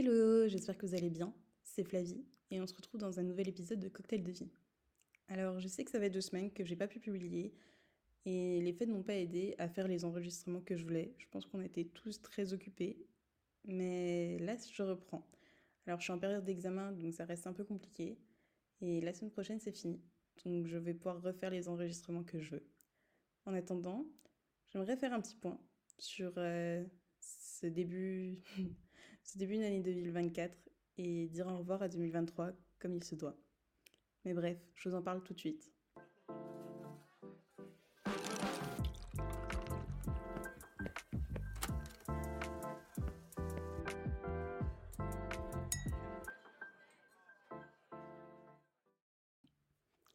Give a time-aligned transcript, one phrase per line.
[0.00, 1.34] Hello, j'espère que vous allez bien.
[1.64, 4.48] C'est Flavie et on se retrouve dans un nouvel épisode de Cocktail de vie.
[5.26, 7.52] Alors, je sais que ça fait deux semaines que j'ai pas pu publier
[8.24, 11.16] et les fêtes m'ont pas aidé à faire les enregistrements que je voulais.
[11.18, 12.96] Je pense qu'on était tous très occupés,
[13.64, 15.28] mais là je reprends.
[15.84, 18.20] Alors, je suis en période d'examen donc ça reste un peu compliqué
[18.80, 20.00] et la semaine prochaine c'est fini.
[20.44, 22.66] Donc, je vais pouvoir refaire les enregistrements que je veux.
[23.46, 24.06] En attendant,
[24.68, 25.58] j'aimerais faire un petit point
[25.98, 26.84] sur euh,
[27.18, 28.38] ce début,
[29.28, 30.56] ce début d'année 2024
[30.96, 33.36] et dire au revoir à 2023 comme il se doit.
[34.24, 35.70] Mais bref, je vous en parle tout de suite.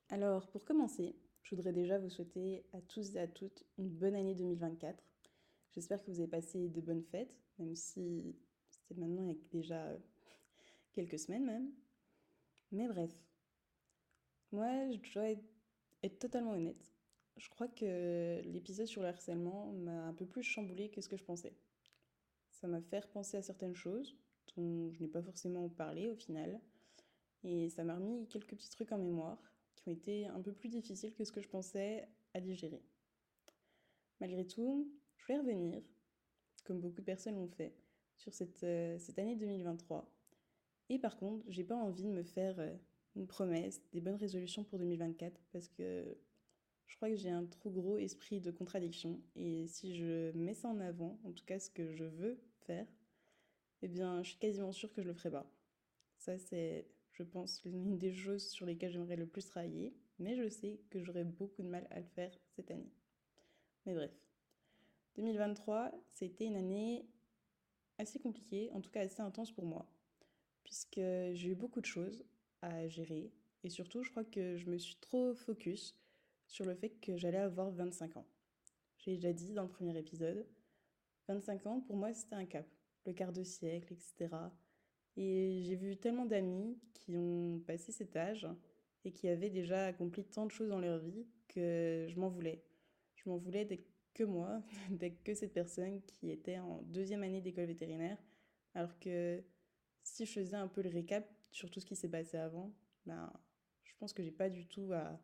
[0.10, 4.16] Alors, pour commencer, je voudrais déjà vous souhaiter à tous et à toutes une bonne
[4.16, 5.04] année 2024
[5.74, 8.36] J'espère que vous avez passé de bonnes fêtes, même si
[8.88, 9.98] c'est maintenant il y a déjà
[10.94, 11.72] quelques semaines même.
[12.72, 13.12] Mais bref,
[14.52, 15.30] moi je dois
[16.04, 16.92] être, totalement honnête.
[17.38, 21.18] Je crois que l'épisode sur le harcèlement m'a un peu plus chamboulé que ce que
[21.18, 21.54] je pensais.
[22.52, 24.16] Ça m'a fait penser à certaines choses
[24.56, 26.60] dont je n'ai pas forcément parlé au final.
[27.44, 29.42] Et ça m'a remis quelques petits trucs en mémoire
[29.76, 32.82] qui ont été un peu plus difficiles que ce que je pensais à digérer.
[34.20, 35.82] Malgré tout, je voulais revenir,
[36.64, 37.76] comme beaucoup de personnes l'ont fait,
[38.18, 40.10] sur cette, euh, cette année 2023.
[40.90, 42.74] Et par contre, j'ai pas envie de me faire euh,
[43.16, 46.18] une promesse, des bonnes résolutions pour 2024, parce que
[46.88, 49.20] je crois que j'ai un trop gros esprit de contradiction.
[49.36, 52.88] Et si je mets ça en avant, en tout cas ce que je veux faire,
[53.82, 55.52] eh bien, je suis quasiment sûre que je le ferai pas.
[56.18, 59.94] Ça, c'est, je pense, l'une des choses sur lesquelles j'aimerais le plus travailler.
[60.20, 62.92] Mais je sais que j'aurai beaucoup de mal à le faire cette année.
[63.86, 64.12] Mais bref.
[65.16, 67.06] 2023, c'était une année
[67.98, 69.88] assez compliquée, en tout cas assez intense pour moi,
[70.64, 72.24] puisque j'ai eu beaucoup de choses
[72.62, 73.32] à gérer.
[73.64, 75.98] Et surtout, je crois que je me suis trop focus
[76.48, 78.28] sur le fait que j'allais avoir 25 ans.
[78.98, 80.46] J'ai déjà dit dans le premier épisode,
[81.28, 82.68] 25 ans, pour moi, c'était un cap,
[83.06, 84.36] le quart de siècle, etc.
[85.16, 88.48] Et j'ai vu tellement d'amis qui ont passé cet âge
[89.06, 92.64] et qui avaient déjà accompli tant de choses dans leur vie que je m'en voulais.
[93.16, 94.62] Je m'en voulais d'être que moi,
[95.24, 98.18] que cette personne qui était en deuxième année d'école vétérinaire.
[98.74, 99.44] Alors que
[100.04, 102.74] si je faisais un peu le récap sur tout ce qui s'est passé avant,
[103.06, 103.32] ben,
[103.84, 105.20] je pense que j'ai pas du tout à,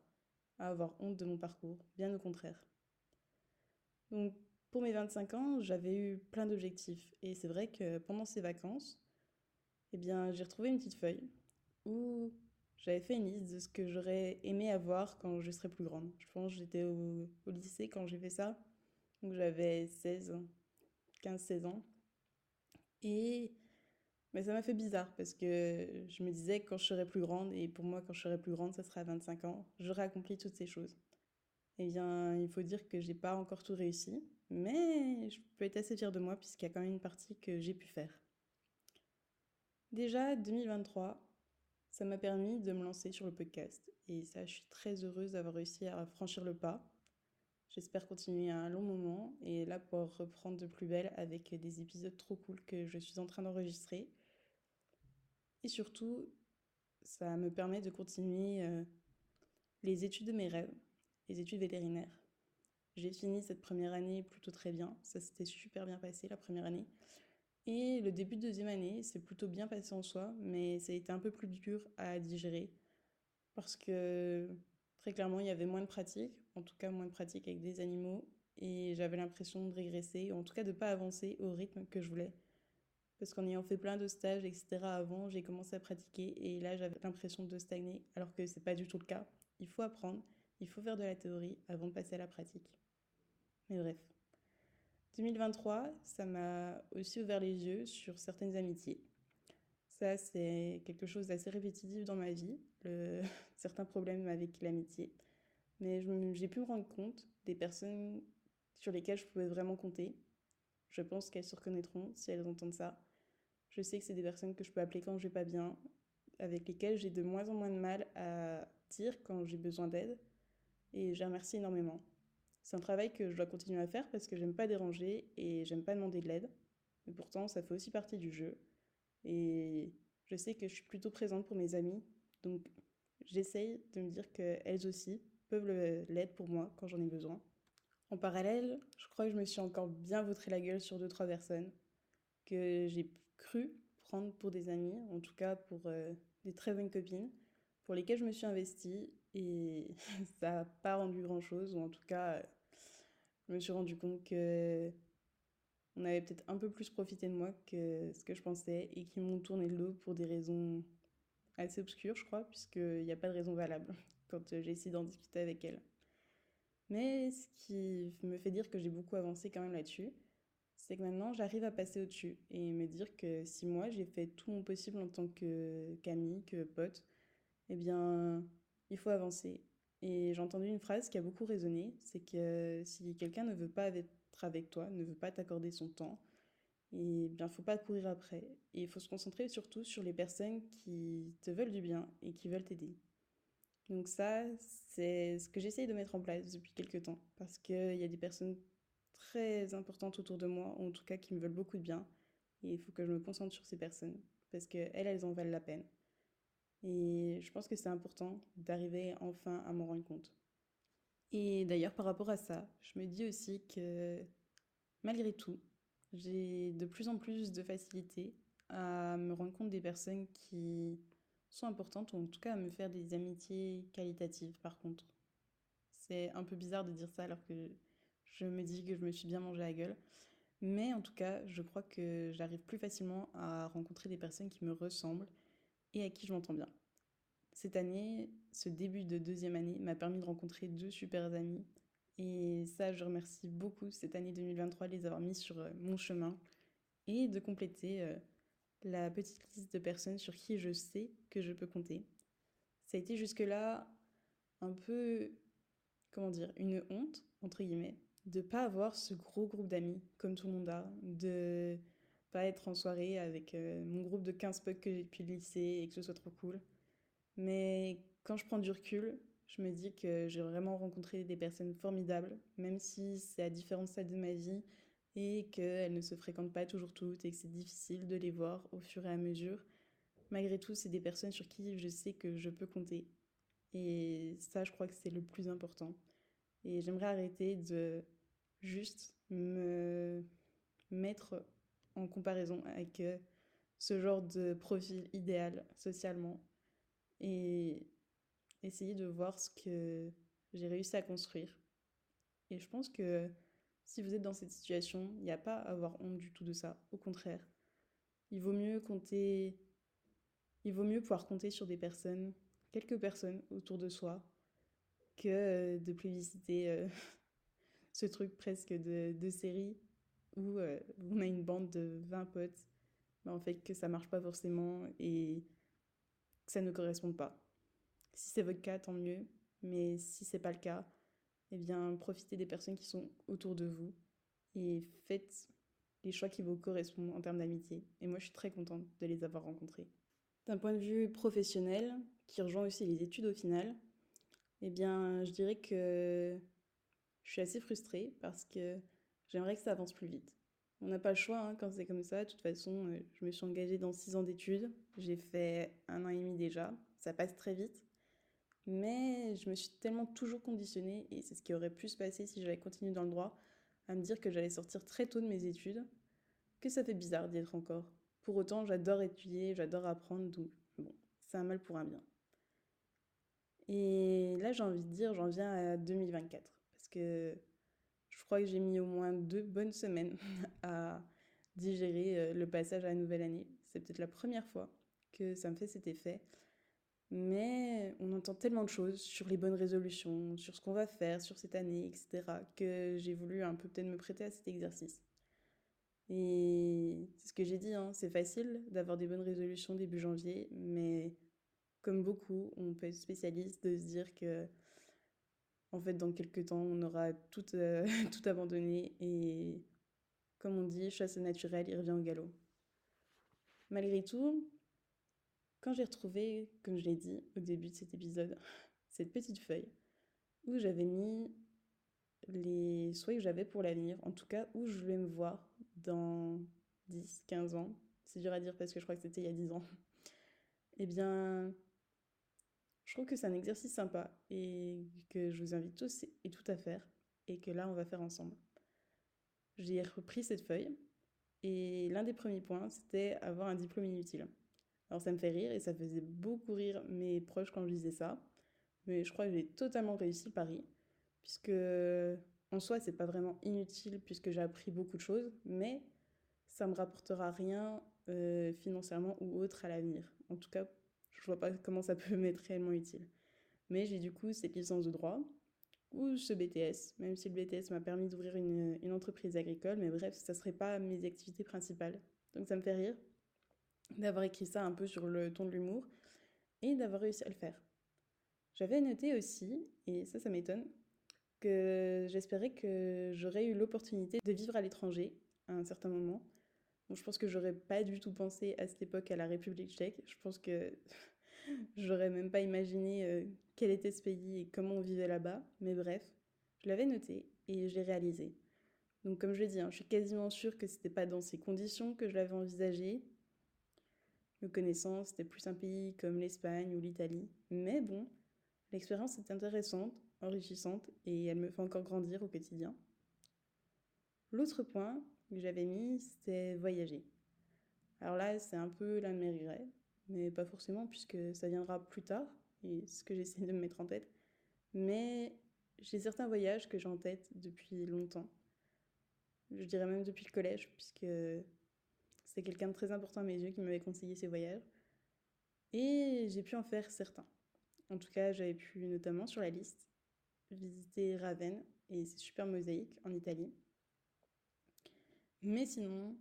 [0.59, 2.61] avoir honte de mon parcours, bien au contraire.
[4.11, 4.35] Donc
[4.71, 7.09] pour mes 25 ans, j'avais eu plein d'objectifs.
[7.21, 8.99] Et c'est vrai que pendant ces vacances,
[9.93, 11.29] eh bien, j'ai retrouvé une petite feuille
[11.85, 12.33] où
[12.77, 16.11] j'avais fait une liste de ce que j'aurais aimé avoir quand je serais plus grande.
[16.17, 18.59] Je pense que j'étais au, au lycée quand j'ai fait ça.
[19.21, 20.37] Donc j'avais 16,
[21.23, 21.83] 15-16 ans.
[23.03, 23.51] Et
[24.33, 27.21] mais ça m'a fait bizarre parce que je me disais que quand je serais plus
[27.21, 30.03] grande, et pour moi quand je serais plus grande, ça sera à 25 ans, j'aurais
[30.03, 30.97] accompli toutes ces choses.
[31.79, 35.77] Eh bien, il faut dire que j'ai pas encore tout réussi, mais je peux être
[35.77, 38.19] assez fière de moi puisqu'il y a quand même une partie que j'ai pu faire.
[39.91, 41.19] Déjà, 2023,
[41.89, 43.91] ça m'a permis de me lancer sur le podcast.
[44.07, 46.85] Et ça, je suis très heureuse d'avoir réussi à franchir le pas.
[47.69, 52.17] J'espère continuer un long moment et là pour reprendre de plus belle avec des épisodes
[52.17, 54.09] trop cool que je suis en train d'enregistrer.
[55.63, 56.27] Et surtout,
[57.03, 58.83] ça me permet de continuer euh,
[59.83, 60.73] les études de mes rêves,
[61.27, 62.09] les études vétérinaires.
[62.95, 66.65] J'ai fini cette première année plutôt très bien, ça s'était super bien passé la première
[66.65, 66.87] année.
[67.67, 70.95] Et le début de deuxième année, c'est plutôt bien passé en soi, mais ça a
[70.95, 72.73] été un peu plus dur à digérer
[73.53, 74.47] parce que
[75.01, 77.61] Très clairement, il y avait moins de pratique, en tout cas moins de pratique avec
[77.61, 78.27] des animaux,
[78.57, 82.01] et j'avais l'impression de régresser, ou en tout cas de pas avancer au rythme que
[82.01, 82.33] je voulais.
[83.17, 84.79] Parce qu'en ayant fait plein de stages, etc.
[84.83, 88.75] avant, j'ai commencé à pratiquer, et là j'avais l'impression de stagner, alors que c'est pas
[88.75, 89.25] du tout le cas.
[89.59, 90.21] Il faut apprendre,
[90.59, 92.69] il faut faire de la théorie avant de passer à la pratique.
[93.69, 93.97] Mais bref.
[95.17, 99.01] 2023, ça m'a aussi ouvert les yeux sur certaines amitiés.
[99.89, 102.57] Ça, c'est quelque chose d'assez répétitif dans ma vie,
[103.55, 105.13] certains problèmes avec l'amitié.
[105.79, 106.01] Mais
[106.33, 108.21] j'ai pu me rendre compte des personnes
[108.77, 110.15] sur lesquelles je pouvais vraiment compter.
[110.91, 112.99] Je pense qu'elles se reconnaîtront si elles entendent ça.
[113.69, 115.77] Je sais que c'est des personnes que je peux appeler quand je vais pas bien,
[116.39, 120.17] avec lesquelles j'ai de moins en moins de mal à dire quand j'ai besoin d'aide.
[120.93, 122.03] Et je remercie énormément.
[122.63, 125.65] C'est un travail que je dois continuer à faire parce que j'aime pas déranger et
[125.65, 126.49] j'aime pas demander de l'aide.
[127.05, 128.57] Mais pourtant, ça fait aussi partie du jeu.
[129.23, 129.93] Et
[130.25, 132.03] je sais que je suis plutôt présente pour mes amis.
[132.43, 132.61] Donc,
[133.25, 135.69] j'essaye de me dire qu'elles aussi peuvent
[136.09, 137.41] l'aide pour moi quand j'en ai besoin.
[138.11, 141.07] En parallèle, je crois que je me suis encore bien vautré la gueule sur deux,
[141.07, 141.71] trois personnes
[142.45, 143.71] que j'ai cru
[144.03, 146.13] prendre pour des amis, en tout cas pour euh,
[146.43, 147.29] des très bonnes copines,
[147.85, 149.95] pour lesquelles je me suis investie et
[150.39, 152.41] ça n'a pas rendu grand-chose, ou en tout cas,
[153.47, 154.91] je me suis rendu compte que
[155.95, 159.05] on avait peut-être un peu plus profité de moi que ce que je pensais et
[159.05, 160.83] qui m'ont tourné le dos pour des raisons
[161.59, 163.93] assez obscures, je crois, puisqu'il n'y a pas de raison valable
[164.29, 165.81] quand j'ai essayé d'en discuter avec elles.
[166.89, 170.11] Mais ce qui me fait dire que j'ai beaucoup avancé quand même là-dessus,
[170.75, 174.27] c'est que maintenant j'arrive à passer au-dessus et me dire que si moi j'ai fait
[174.27, 177.03] tout mon possible en tant que qu'amie, que pote,
[177.69, 178.43] eh bien
[178.89, 179.61] il faut avancer.
[180.01, 183.67] Et j'ai entendu une phrase qui a beaucoup résonné, c'est que si quelqu'un ne veut
[183.69, 184.09] pas être
[184.43, 186.19] avec toi, ne veut pas t'accorder son temps,
[186.91, 188.47] et bien faut pas courir après.
[188.73, 192.33] Et il faut se concentrer surtout sur les personnes qui te veulent du bien et
[192.33, 192.95] qui veulent t'aider.
[193.89, 197.97] Donc ça, c'est ce que j'essaye de mettre en place depuis quelques temps, parce qu'il
[197.97, 198.55] y a des personnes
[199.13, 202.07] très importantes autour de moi, ou en tout cas qui me veulent beaucoup de bien,
[202.63, 204.21] et il faut que je me concentre sur ces personnes,
[204.51, 205.83] parce qu'elles, elles en valent la peine.
[206.83, 210.31] Et je pense que c'est important d'arriver enfin à m'en rendre compte.
[211.31, 214.23] Et d'ailleurs, par rapport à ça, je me dis aussi que
[215.03, 215.59] malgré tout,
[216.13, 218.33] j'ai de plus en plus de facilité
[218.69, 220.99] à me rendre compte des personnes qui
[221.49, 225.05] sont importantes, ou en tout cas à me faire des amitiés qualitatives par contre.
[225.95, 227.71] C'est un peu bizarre de dire ça alors que
[228.23, 229.97] je me dis que je me suis bien mangé la gueule.
[230.61, 234.65] Mais en tout cas, je crois que j'arrive plus facilement à rencontrer des personnes qui
[234.65, 235.27] me ressemblent
[235.93, 236.67] et à qui je m'entends bien.
[237.53, 241.65] Cette année, ce début de deuxième année m'a permis de rencontrer deux super amis.
[242.19, 245.95] Et ça, je remercie beaucoup cette année 2023 de les avoir mis sur euh, mon
[245.95, 246.37] chemin
[247.07, 248.15] et de compléter euh,
[248.83, 252.05] la petite liste de personnes sur qui je sais que je peux compter.
[252.87, 253.87] Ça a été jusque-là
[254.59, 255.31] un peu,
[256.11, 260.47] comment dire, une honte, entre guillemets, de pas avoir ce gros groupe d'amis comme tout
[260.47, 261.77] le monde a, de
[262.31, 265.35] pas être en soirée avec euh, mon groupe de 15 potes que j'ai depuis le
[265.35, 266.59] lycée et que ce soit trop cool.
[267.37, 269.17] Mais quand je prends du recul,
[269.49, 273.87] je me dis que j'ai vraiment rencontré des personnes formidables, même si c'est à différents
[273.87, 274.61] stades de ma vie
[275.15, 278.63] et qu'elles ne se fréquentent pas toujours toutes et que c'est difficile de les voir
[278.71, 279.65] au fur et à mesure.
[280.29, 283.07] Malgré tout, c'est des personnes sur qui je sais que je peux compter.
[283.73, 285.95] Et ça, je crois que c'est le plus important.
[286.63, 288.03] Et j'aimerais arrêter de
[288.61, 290.23] juste me
[290.91, 291.43] mettre
[291.95, 293.17] en comparaison avec euh,
[293.79, 296.39] ce genre de profil idéal socialement
[297.21, 297.87] et
[298.63, 300.11] essayer de voir ce que
[300.53, 301.55] j'ai réussi à construire.
[302.49, 303.29] Et je pense que
[303.85, 306.43] si vous êtes dans cette situation, il n'y a pas à avoir honte du tout
[306.43, 306.79] de ça.
[306.91, 307.45] Au contraire,
[308.31, 309.57] il vaut mieux compter,
[310.63, 312.33] il vaut mieux pouvoir compter sur des personnes,
[312.71, 314.23] quelques personnes autour de soi,
[315.17, 316.87] que de plébisciter euh,
[317.91, 319.77] ce truc presque de, série
[320.35, 322.67] où euh, on a une bande de 20 potes,
[323.25, 325.43] mais en fait que ça marche pas forcément et
[326.45, 327.37] que ça ne correspond pas.
[328.13, 329.27] Si c'est votre cas, tant mieux,
[329.63, 330.85] mais si c'est pas le cas,
[331.51, 333.93] eh bien, profitez des personnes qui sont autour de vous
[334.55, 335.49] et faites
[336.03, 337.83] les choix qui vous correspondent en termes d'amitié.
[338.01, 339.87] Et moi, je suis très contente de les avoir rencontrés.
[340.45, 341.93] D'un point de vue professionnel,
[342.27, 343.75] qui rejoint aussi les études au final,
[344.61, 346.39] eh bien, je dirais que
[347.23, 348.77] je suis assez frustrée parce que
[349.29, 350.35] j'aimerais que ça avance plus vite.
[350.81, 352.23] On n'a pas le choix hein, quand c'est comme ça.
[352.23, 354.71] De toute façon, euh, je me suis engagée dans six ans d'études.
[354.97, 356.73] J'ai fait un an et demi déjà.
[356.99, 357.83] Ça passe très vite.
[358.67, 362.25] Mais je me suis tellement toujours conditionnée, et c'est ce qui aurait pu se passer
[362.25, 363.37] si j'avais continué dans le droit,
[363.87, 365.83] à me dire que j'allais sortir très tôt de mes études,
[366.61, 367.85] que ça fait bizarre d'y être encore.
[368.23, 370.93] Pour autant, j'adore étudier, j'adore apprendre, donc bon,
[371.25, 372.01] c'est un mal pour un bien.
[373.67, 376.43] Et là, j'ai envie de dire, j'en viens à 2024,
[376.75, 377.35] parce que
[378.09, 380.17] je crois que j'ai mis au moins deux bonnes semaines
[380.63, 381.01] à
[381.55, 383.47] digérer euh, le passage à la nouvelle année.
[383.67, 384.69] C'est peut-être la première fois
[385.11, 386.21] que ça me fait cet effet.
[387.11, 391.21] Mais on entend tellement de choses sur les bonnes résolutions, sur ce qu'on va faire
[391.21, 392.23] sur cette année, etc.,
[392.55, 395.01] que j'ai voulu un peu peut-être me prêter à cet exercice.
[396.09, 400.49] Et c'est ce que j'ai dit, hein, c'est facile d'avoir des bonnes résolutions début janvier,
[400.51, 401.15] mais
[401.81, 404.47] comme beaucoup, on peut être spécialiste de se dire que,
[405.71, 409.63] en fait, dans quelques temps, on aura tout, euh, tout abandonné et,
[410.39, 412.29] comme on dit, chasse naturelle, il revient au galop.
[413.69, 414.47] Malgré tout,
[415.61, 418.37] quand j'ai retrouvé, comme je l'ai dit au début de cet épisode,
[418.89, 419.69] cette petite feuille
[420.45, 421.31] où j'avais mis
[422.27, 425.45] les souhaits que j'avais pour l'avenir, en tout cas où je vais me voir
[425.77, 426.39] dans
[426.87, 427.75] 10, 15 ans,
[428.05, 429.65] c'est dur à dire parce que je crois que c'était il y a 10 ans,
[430.77, 431.53] eh bien,
[432.85, 436.43] je trouve que c'est un exercice sympa et que je vous invite tous et tout
[436.47, 436.87] à faire
[437.27, 438.35] et que là, on va faire ensemble.
[439.57, 440.75] J'ai repris cette feuille
[441.43, 444.27] Et l'un des premiers points, c'était avoir un diplôme inutile.
[444.89, 447.91] Alors ça me fait rire et ça faisait beaucoup rire mes proches quand je disais
[447.91, 448.21] ça.
[448.87, 450.65] Mais je crois que j'ai totalement réussi le pari.
[451.21, 451.51] Puisque
[452.51, 455.31] en soi, c'est pas vraiment inutile puisque j'ai appris beaucoup de choses.
[455.45, 455.83] Mais
[456.47, 460.11] ça me rapportera rien euh, financièrement ou autre à l'avenir.
[460.29, 460.67] En tout cas,
[461.11, 463.05] je vois pas comment ça peut m'être réellement utile.
[463.69, 465.19] Mais j'ai du coup cette licence de droit
[465.91, 469.89] ou ce BTS, même si le BTS m'a permis d'ouvrir une, une, entreprise agricole, mais
[469.89, 471.99] bref, ça serait pas mes activités principales.
[472.35, 472.95] Donc ça me fait rire
[473.91, 475.87] d'avoir écrit ça un peu sur le ton de l'humour
[476.61, 477.59] et d'avoir réussi à le faire.
[478.55, 480.65] J'avais noté aussi, et ça, ça m'étonne,
[481.39, 485.13] que j'espérais que j'aurais eu l'opportunité de vivre à l'étranger
[485.47, 486.21] à un certain moment.
[486.89, 490.01] Je pense que j'aurais pas du tout pensé à cette époque à la République tchèque.
[490.05, 490.73] Je pense que
[491.77, 495.41] j'aurais même pas imaginé euh, quel était ce pays et comment on vivait là-bas.
[495.61, 496.01] Mais bref,
[496.57, 498.33] je l'avais noté et je l'ai réalisé.
[499.05, 501.37] Donc comme je l'ai dit, hein, je suis quasiment sûre que c'était pas dans ces
[501.37, 503.01] conditions que je l'avais envisagé.
[504.41, 507.27] Me connaissant, c'était plus un pays comme l'Espagne ou l'Italie.
[507.51, 508.07] Mais bon,
[508.71, 512.73] l'expérience est intéressante, enrichissante et elle me fait encore grandir au quotidien.
[514.31, 517.03] L'autre point que j'avais mis, c'était voyager.
[518.01, 519.67] Alors là, c'est un peu l'un de mes regrets,
[520.07, 522.27] mais pas forcément puisque ça viendra plus tard
[522.63, 524.09] et ce que j'essaie de me mettre en tête.
[524.73, 525.35] Mais
[525.79, 528.29] j'ai certains voyages que j'ai en tête depuis longtemps.
[529.51, 531.05] Je dirais même depuis le collège, puisque
[532.29, 534.61] c'est quelqu'un de très important à mes yeux qui m'avait conseillé ces voyages.
[535.73, 537.25] Et j'ai pu en faire certains.
[537.89, 539.89] En tout cas, j'avais pu notamment sur la liste
[540.51, 543.53] visiter Ravenne et ses super mosaïques en Italie.
[545.41, 546.17] Mais sinon,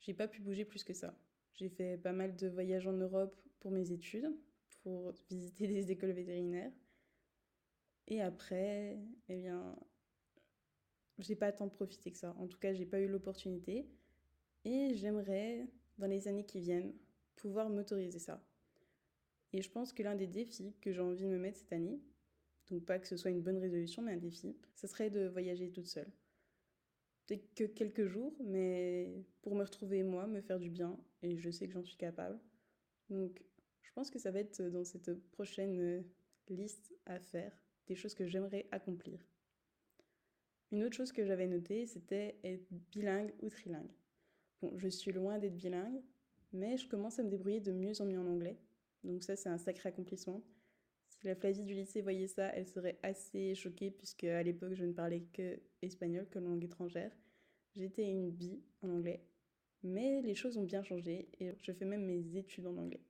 [0.00, 1.16] j'ai pas pu bouger plus que ça.
[1.54, 4.28] J'ai fait pas mal de voyages en Europe pour mes études,
[4.82, 6.72] pour visiter des écoles vétérinaires.
[8.08, 8.98] Et après,
[9.28, 9.76] eh bien,
[11.18, 12.34] j'ai pas tant profité que ça.
[12.38, 13.88] En tout cas, j'ai pas eu l'opportunité.
[14.64, 15.66] Et j'aimerais,
[15.98, 16.94] dans les années qui viennent,
[17.36, 18.42] pouvoir m'autoriser ça.
[19.52, 22.00] Et je pense que l'un des défis que j'ai envie de me mettre cette année,
[22.70, 25.70] donc pas que ce soit une bonne résolution, mais un défi, ce serait de voyager
[25.70, 26.10] toute seule.
[27.26, 31.50] Peut-être que quelques jours, mais pour me retrouver moi, me faire du bien, et je
[31.50, 32.38] sais que j'en suis capable.
[33.10, 33.42] Donc
[33.82, 36.04] je pense que ça va être dans cette prochaine
[36.48, 37.56] liste à faire,
[37.86, 39.20] des choses que j'aimerais accomplir.
[40.72, 43.92] Une autre chose que j'avais notée, c'était être bilingue ou trilingue.
[44.76, 46.00] Je suis loin d'être bilingue,
[46.52, 48.58] mais je commence à me débrouiller de mieux en mieux en anglais.
[49.02, 50.42] Donc ça, c'est un sacré accomplissement.
[51.08, 54.84] Si la Flavie du lycée voyait ça, elle serait assez choquée puisque à l'époque, je
[54.84, 57.12] ne parlais que espagnol, que langue étrangère.
[57.76, 59.24] J'étais une bi en anglais,
[59.82, 63.02] mais les choses ont bien changé et je fais même mes études en anglais.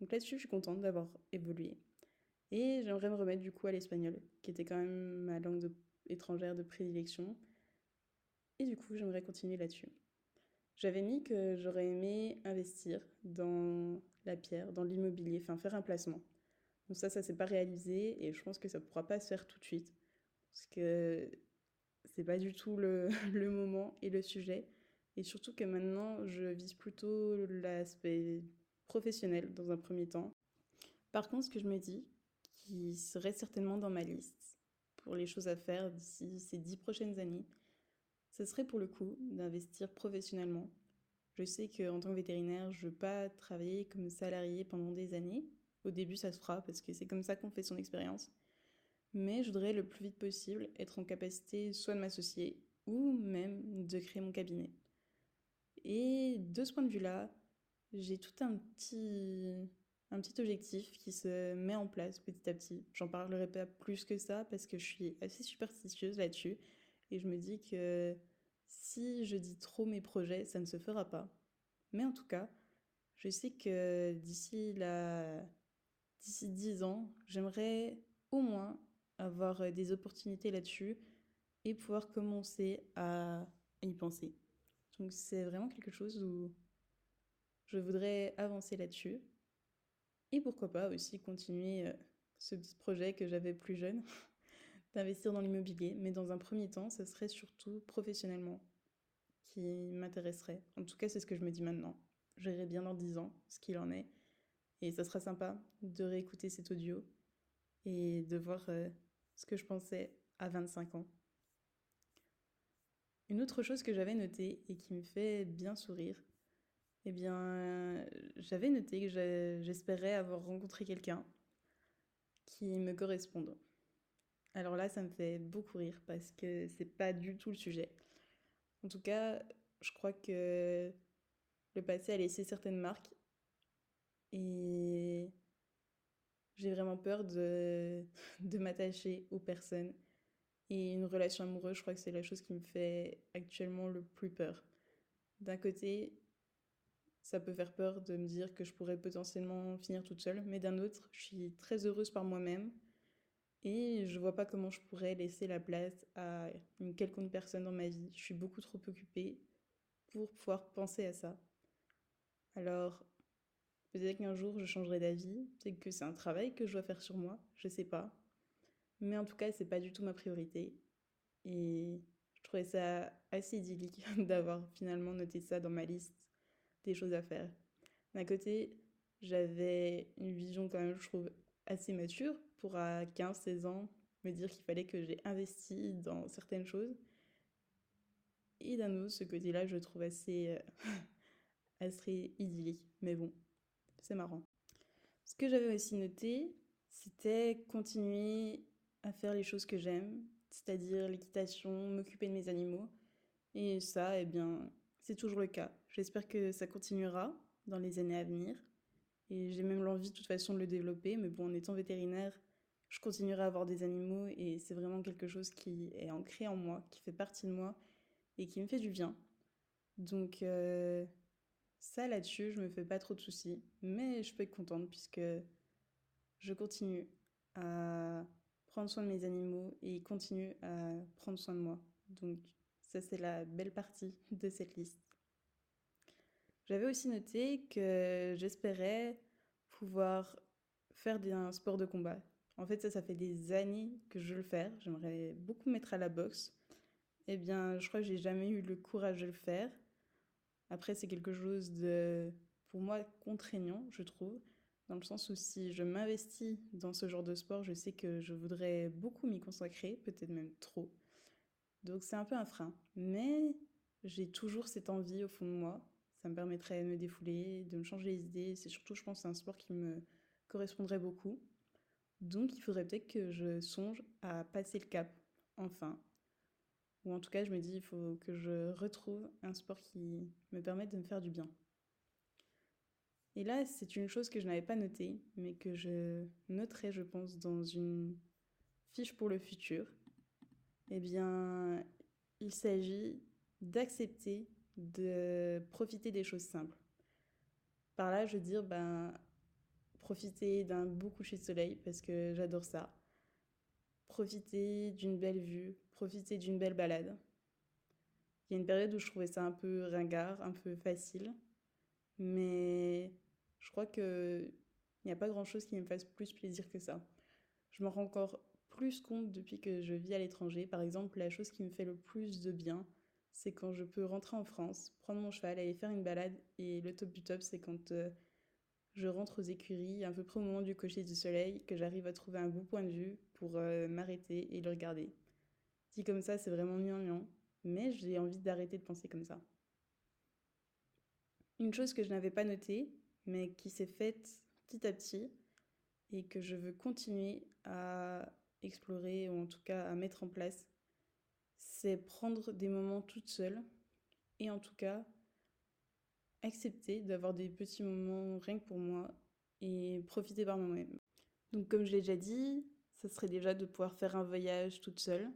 [0.00, 1.78] Donc là-dessus, je suis contente d'avoir évolué.
[2.50, 5.72] Et j'aimerais me remettre du coup à l'espagnol, qui était quand même ma langue
[6.06, 7.36] étrangère de prédilection.
[8.58, 9.88] Et du coup, j'aimerais continuer là-dessus.
[10.76, 16.20] J'avais mis que j'aurais aimé investir dans la pierre, dans l'immobilier, enfin faire un placement.
[16.88, 19.46] Donc ça, ça s'est pas réalisé et je pense que ça pourra pas se faire
[19.46, 19.94] tout de suite
[20.52, 21.30] parce que
[22.04, 24.68] c'est pas du tout le, le, moment et le sujet.
[25.16, 28.42] Et surtout que maintenant, je vise plutôt l'aspect
[28.86, 30.34] professionnel dans un premier temps.
[31.12, 32.04] Par contre, ce que je me dis,
[32.52, 34.58] qui serait certainement dans ma liste
[34.96, 37.46] pour les choses à faire d'ici ces dix prochaines années,
[38.36, 40.68] ce serait pour le coup d'investir professionnellement.
[41.36, 45.14] Je sais qu'en tant que vétérinaire, je ne veux pas travailler comme salarié pendant des
[45.14, 45.44] années.
[45.84, 48.32] Au début, ça se fera parce que c'est comme ça qu'on fait son expérience.
[49.12, 53.86] Mais je voudrais le plus vite possible être en capacité soit de m'associer ou même
[53.86, 54.70] de créer mon cabinet.
[55.84, 57.32] Et de ce point de vue-là,
[57.92, 59.52] j'ai tout un petit,
[60.10, 62.84] un petit objectif qui se met en place petit à petit.
[62.92, 66.58] J'en parlerai pas plus que ça parce que je suis assez superstitieuse là-dessus
[67.10, 68.16] et je me dis que
[68.66, 71.30] si je dis trop mes projets, ça ne se fera pas.
[71.92, 72.50] Mais en tout cas,
[73.16, 74.74] je sais que d'ici
[76.20, 77.98] d'ici 10 ans, j'aimerais
[78.30, 78.78] au moins
[79.18, 80.98] avoir des opportunités là-dessus
[81.64, 83.46] et pouvoir commencer à
[83.82, 84.34] y penser.
[84.98, 86.52] Donc c'est vraiment quelque chose où
[87.66, 89.20] je voudrais avancer là-dessus.
[90.32, 91.92] Et pourquoi pas aussi continuer euh,
[92.38, 94.02] ce petit projet que j'avais plus jeune
[94.94, 98.60] d'investir dans l'immobilier, mais dans un premier temps, ce serait surtout professionnellement
[99.46, 100.62] qui m'intéresserait.
[100.76, 101.96] En tout cas, c'est ce que je me dis maintenant.
[102.36, 104.08] J'irai bien dans 10 ans ce qu'il en est.
[104.80, 107.04] Et ça sera sympa de réécouter cet audio
[107.84, 108.88] et de voir euh,
[109.34, 111.06] ce que je pensais à 25 ans.
[113.28, 116.22] Une autre chose que j'avais notée et qui me fait bien sourire,
[117.06, 118.04] eh bien,
[118.36, 119.08] j'avais noté que
[119.62, 121.24] j'espérais avoir rencontré quelqu'un
[122.44, 123.56] qui me corresponde.
[124.54, 127.90] Alors là, ça me fait beaucoup rire parce que c'est pas du tout le sujet.
[128.84, 129.42] En tout cas,
[129.80, 130.92] je crois que
[131.74, 133.10] le passé a laissé certaines marques
[134.32, 135.32] et
[136.56, 138.04] j'ai vraiment peur de,
[138.40, 139.92] de m'attacher aux personnes.
[140.70, 144.02] Et une relation amoureuse, je crois que c'est la chose qui me fait actuellement le
[144.02, 144.64] plus peur.
[145.40, 146.14] D'un côté,
[147.22, 150.60] ça peut faire peur de me dire que je pourrais potentiellement finir toute seule, mais
[150.60, 152.70] d'un autre, je suis très heureuse par moi-même
[153.64, 156.48] et je vois pas comment je pourrais laisser la place à
[156.80, 158.10] une quelconque personne dans ma vie.
[158.12, 159.40] Je suis beaucoup trop occupée
[160.08, 161.36] pour pouvoir penser à ça.
[162.56, 163.04] Alors,
[163.92, 167.00] peut-être qu'un jour je changerai d'avis, peut-être que c'est un travail que je dois faire
[167.00, 168.14] sur moi, je sais pas.
[169.00, 170.74] Mais en tout cas, c'est pas du tout ma priorité.
[171.44, 172.00] Et
[172.34, 176.14] je trouvais ça assez idyllique d'avoir finalement noté ça dans ma liste
[176.84, 177.50] des choses à faire.
[178.14, 178.76] D'un côté,
[179.22, 181.30] j'avais une vision quand même, je trouve,
[181.66, 183.88] assez mature pour à 15-16 ans
[184.24, 186.96] me dire qu'il fallait que j'ai investi dans certaines choses.
[188.60, 190.58] Et d'un autre, ce côté-là, je trouve assez, euh,
[191.80, 192.82] assez idyllique.
[193.02, 193.32] Mais bon,
[193.98, 194.42] c'est marrant.
[195.24, 196.54] Ce que j'avais aussi noté,
[196.88, 198.64] c'était continuer
[199.02, 202.88] à faire les choses que j'aime, c'est-à-dire l'équitation, m'occuper de mes animaux.
[203.54, 204.70] Et ça, eh bien,
[205.02, 205.70] c'est toujours le cas.
[205.90, 207.34] J'espère que ça continuera
[207.66, 208.56] dans les années à venir.
[209.30, 211.16] Et j'ai même l'envie de toute façon de le développer.
[211.16, 212.32] Mais bon, en étant vétérinaire,
[212.88, 216.56] je continuerai à avoir des animaux et c'est vraiment quelque chose qui est ancré en
[216.56, 217.74] moi, qui fait partie de moi
[218.38, 219.16] et qui me fait du bien.
[219.98, 221.04] Donc euh,
[221.80, 225.20] ça là-dessus, je me fais pas trop de soucis, mais je peux être contente puisque
[226.38, 227.08] je continue
[227.56, 228.24] à
[228.68, 231.78] prendre soin de mes animaux et ils continuent à prendre soin de moi.
[232.22, 232.38] Donc
[232.80, 235.03] ça c'est la belle partie de cette liste.
[236.66, 239.20] J'avais aussi noté que j'espérais
[239.70, 240.38] pouvoir
[240.92, 242.18] faire un sport de combat.
[242.56, 244.72] En fait, ça, ça fait des années que je veux le faire.
[244.80, 246.56] J'aimerais beaucoup mettre à la boxe.
[247.26, 249.70] Eh bien, je crois que j'ai jamais eu le courage de le faire.
[250.70, 252.32] Après, c'est quelque chose de,
[252.70, 254.40] pour moi, contraignant, je trouve,
[254.88, 258.20] dans le sens où si je m'investis dans ce genre de sport, je sais que
[258.20, 260.90] je voudrais beaucoup m'y consacrer, peut-être même trop.
[261.82, 262.74] Donc c'est un peu un frein.
[262.96, 263.54] Mais
[264.04, 265.84] j'ai toujours cette envie au fond de moi.
[266.24, 268.54] Ça me permettrait de me défouler, de me changer les idées.
[268.54, 270.02] C'est surtout, je pense, un sport qui me
[270.48, 271.38] correspondrait beaucoup.
[272.22, 275.14] Donc il faudrait peut-être que je songe à passer le cap,
[275.58, 276.00] enfin.
[277.04, 280.32] Ou en tout cas, je me dis, il faut que je retrouve un sport qui
[280.52, 281.46] me permette de me faire du bien.
[283.36, 287.02] Et là, c'est une chose que je n'avais pas notée, mais que je noterai, je
[287.02, 288.16] pense, dans une
[288.94, 289.92] fiche pour le futur.
[290.88, 291.84] Eh bien,
[292.40, 293.20] il s'agit
[293.60, 296.78] d'accepter de profiter des choses simples.
[297.96, 299.14] Par là, je veux dire, ben,
[300.00, 302.92] profiter d'un beau coucher de soleil parce que j'adore ça.
[304.08, 307.16] Profiter d'une belle vue, profiter d'une belle balade.
[308.48, 311.32] Il y a une période où je trouvais ça un peu ringard, un peu facile,
[312.18, 313.12] mais
[313.60, 314.50] je crois que
[315.04, 317.00] il n'y a pas grand chose qui me fasse plus plaisir que ça.
[317.70, 320.66] Je me rends encore plus compte depuis que je vis à l'étranger.
[320.66, 322.86] Par exemple, la chose qui me fait le plus de bien,
[323.34, 326.40] c'est quand je peux rentrer en France, prendre mon cheval, aller faire une balade.
[326.58, 328.08] Et le top du top, c'est quand euh,
[328.94, 332.06] je rentre aux écuries, à peu près au moment du cocher du soleil, que j'arrive
[332.06, 335.12] à trouver un beau point de vue pour euh, m'arrêter et le regarder.
[335.96, 337.26] Dit comme ça, c'est vraiment gnangnan,
[337.64, 339.40] mais j'ai envie d'arrêter de penser comme ça.
[341.58, 342.88] Une chose que je n'avais pas notée,
[343.26, 345.30] mais qui s'est faite petit à petit,
[346.12, 350.66] et que je veux continuer à explorer, ou en tout cas à mettre en place,
[351.64, 353.60] c'est prendre des moments toute seule,
[354.38, 355.04] et en tout cas
[356.42, 359.10] accepter d'avoir des petits moments rien que pour moi
[359.60, 360.98] et profiter par moi-même.
[361.52, 365.00] Donc comme je l'ai déjà dit, ça serait déjà de pouvoir faire un voyage toute
[365.00, 365.30] seule,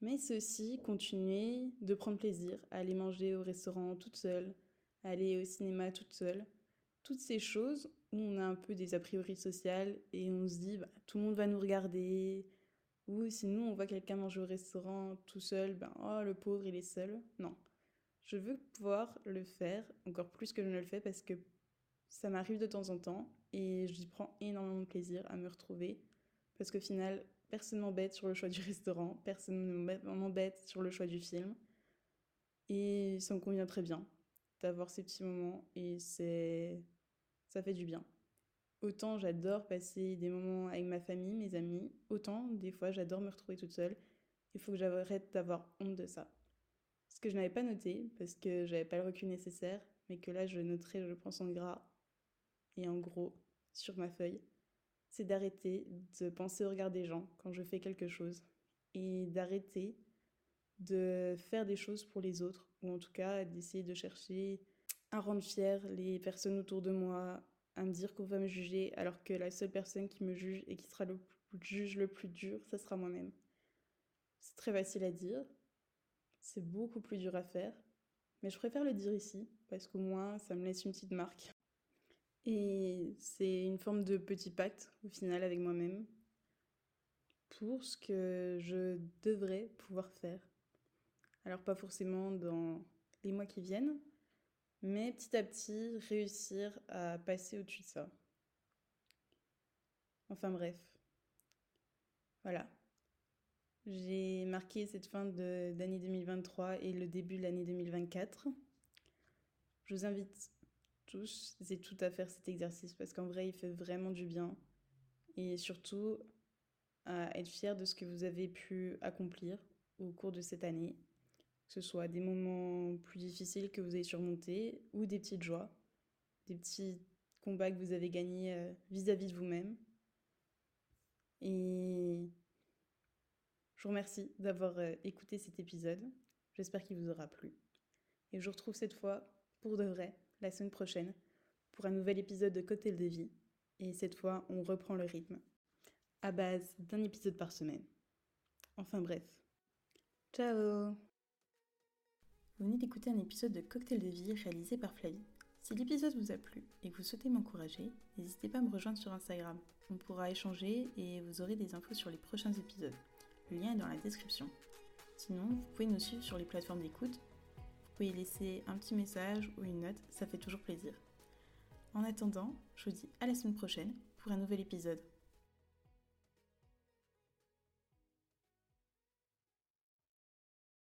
[0.00, 4.54] mais c'est aussi continuer de prendre plaisir à aller manger au restaurant toute seule,
[5.04, 6.44] aller au cinéma toute seule.
[7.04, 10.56] Toutes ces choses où on a un peu des a priori sociales et on se
[10.56, 12.46] dit bah, tout le monde va nous regarder,
[13.06, 16.66] ou si nous on voit quelqu'un manger au restaurant tout seul, ben oh le pauvre
[16.66, 17.20] il est seul.
[17.38, 17.54] Non,
[18.24, 21.34] je veux pouvoir le faire encore plus que je ne le fais parce que
[22.08, 26.00] ça m'arrive de temps en temps et j'y prends énormément de plaisir à me retrouver
[26.56, 30.90] parce qu'au final, personne m'embête sur le choix du restaurant, personne ne m'embête sur le
[30.90, 31.54] choix du film
[32.68, 34.06] et ça me convient très bien
[34.62, 36.82] d'avoir ces petits moments et c'est
[37.48, 38.02] ça fait du bien.
[38.84, 43.30] Autant j'adore passer des moments avec ma famille, mes amis, autant des fois j'adore me
[43.30, 43.96] retrouver toute seule.
[44.54, 46.30] Il faut que j'arrête d'avoir honte de ça.
[47.08, 50.30] Ce que je n'avais pas noté, parce que j'avais pas le recul nécessaire, mais que
[50.30, 51.82] là je noterai, je pense, en gras
[52.76, 53.34] et en gros
[53.72, 54.42] sur ma feuille,
[55.08, 55.86] c'est d'arrêter
[56.20, 58.44] de penser au regard des gens quand je fais quelque chose
[58.92, 59.96] et d'arrêter
[60.78, 64.60] de faire des choses pour les autres ou en tout cas d'essayer de chercher
[65.10, 67.42] à rendre fier les personnes autour de moi,
[67.76, 70.64] à me dire qu'on va me juger, alors que la seule personne qui me juge
[70.66, 71.18] et qui sera le
[71.60, 73.32] juge le plus dur, ça sera moi-même.
[74.40, 75.44] C'est très facile à dire,
[76.40, 77.72] c'est beaucoup plus dur à faire,
[78.42, 81.54] mais je préfère le dire ici, parce qu'au moins ça me laisse une petite marque.
[82.46, 86.04] Et c'est une forme de petit pacte au final avec moi-même
[87.48, 90.46] pour ce que je devrais pouvoir faire.
[91.44, 92.84] Alors pas forcément dans
[93.22, 93.98] les mois qui viennent,
[94.84, 98.10] mais petit à petit réussir à passer au-dessus de ça.
[100.28, 100.76] Enfin bref.
[102.42, 102.70] Voilà.
[103.86, 108.48] J'ai marqué cette fin d'année 2023 et le début de l'année 2024.
[109.86, 110.52] Je vous invite
[111.06, 114.54] tous et toutes à faire cet exercice parce qu'en vrai, il fait vraiment du bien.
[115.36, 116.18] Et surtout,
[117.06, 119.58] à être fier de ce que vous avez pu accomplir
[119.98, 120.94] au cours de cette année.
[121.74, 125.68] Ce soit des moments plus difficiles que vous avez surmontés ou des petites joies,
[126.46, 127.00] des petits
[127.40, 129.74] combats que vous avez gagnés euh, vis-à-vis de vous-même.
[131.40, 132.30] Et
[133.74, 135.98] je vous remercie d'avoir euh, écouté cet épisode.
[136.52, 137.52] J'espère qu'il vous aura plu.
[138.32, 141.12] Et je vous retrouve cette fois, pour de vrai, la semaine prochaine,
[141.72, 143.32] pour un nouvel épisode de Cocktail de vie.
[143.80, 145.40] Et cette fois, on reprend le rythme.
[146.22, 147.82] À base d'un épisode par semaine.
[148.76, 149.24] Enfin bref.
[150.32, 150.94] Ciao
[152.58, 155.24] Vous venez d'écouter un épisode de Cocktail de vie réalisé par Flavie.
[155.60, 158.96] Si l'épisode vous a plu et que vous souhaitez m'encourager, n'hésitez pas à me rejoindre
[158.96, 159.58] sur Instagram.
[159.90, 162.94] On pourra échanger et vous aurez des infos sur les prochains épisodes.
[163.50, 164.48] Le lien est dans la description.
[165.16, 167.18] Sinon, vous pouvez nous suivre sur les plateformes d'écoute.
[167.56, 170.94] Vous pouvez laisser un petit message ou une note, ça fait toujours plaisir.
[171.92, 175.00] En attendant, je vous dis à la semaine prochaine pour un nouvel épisode.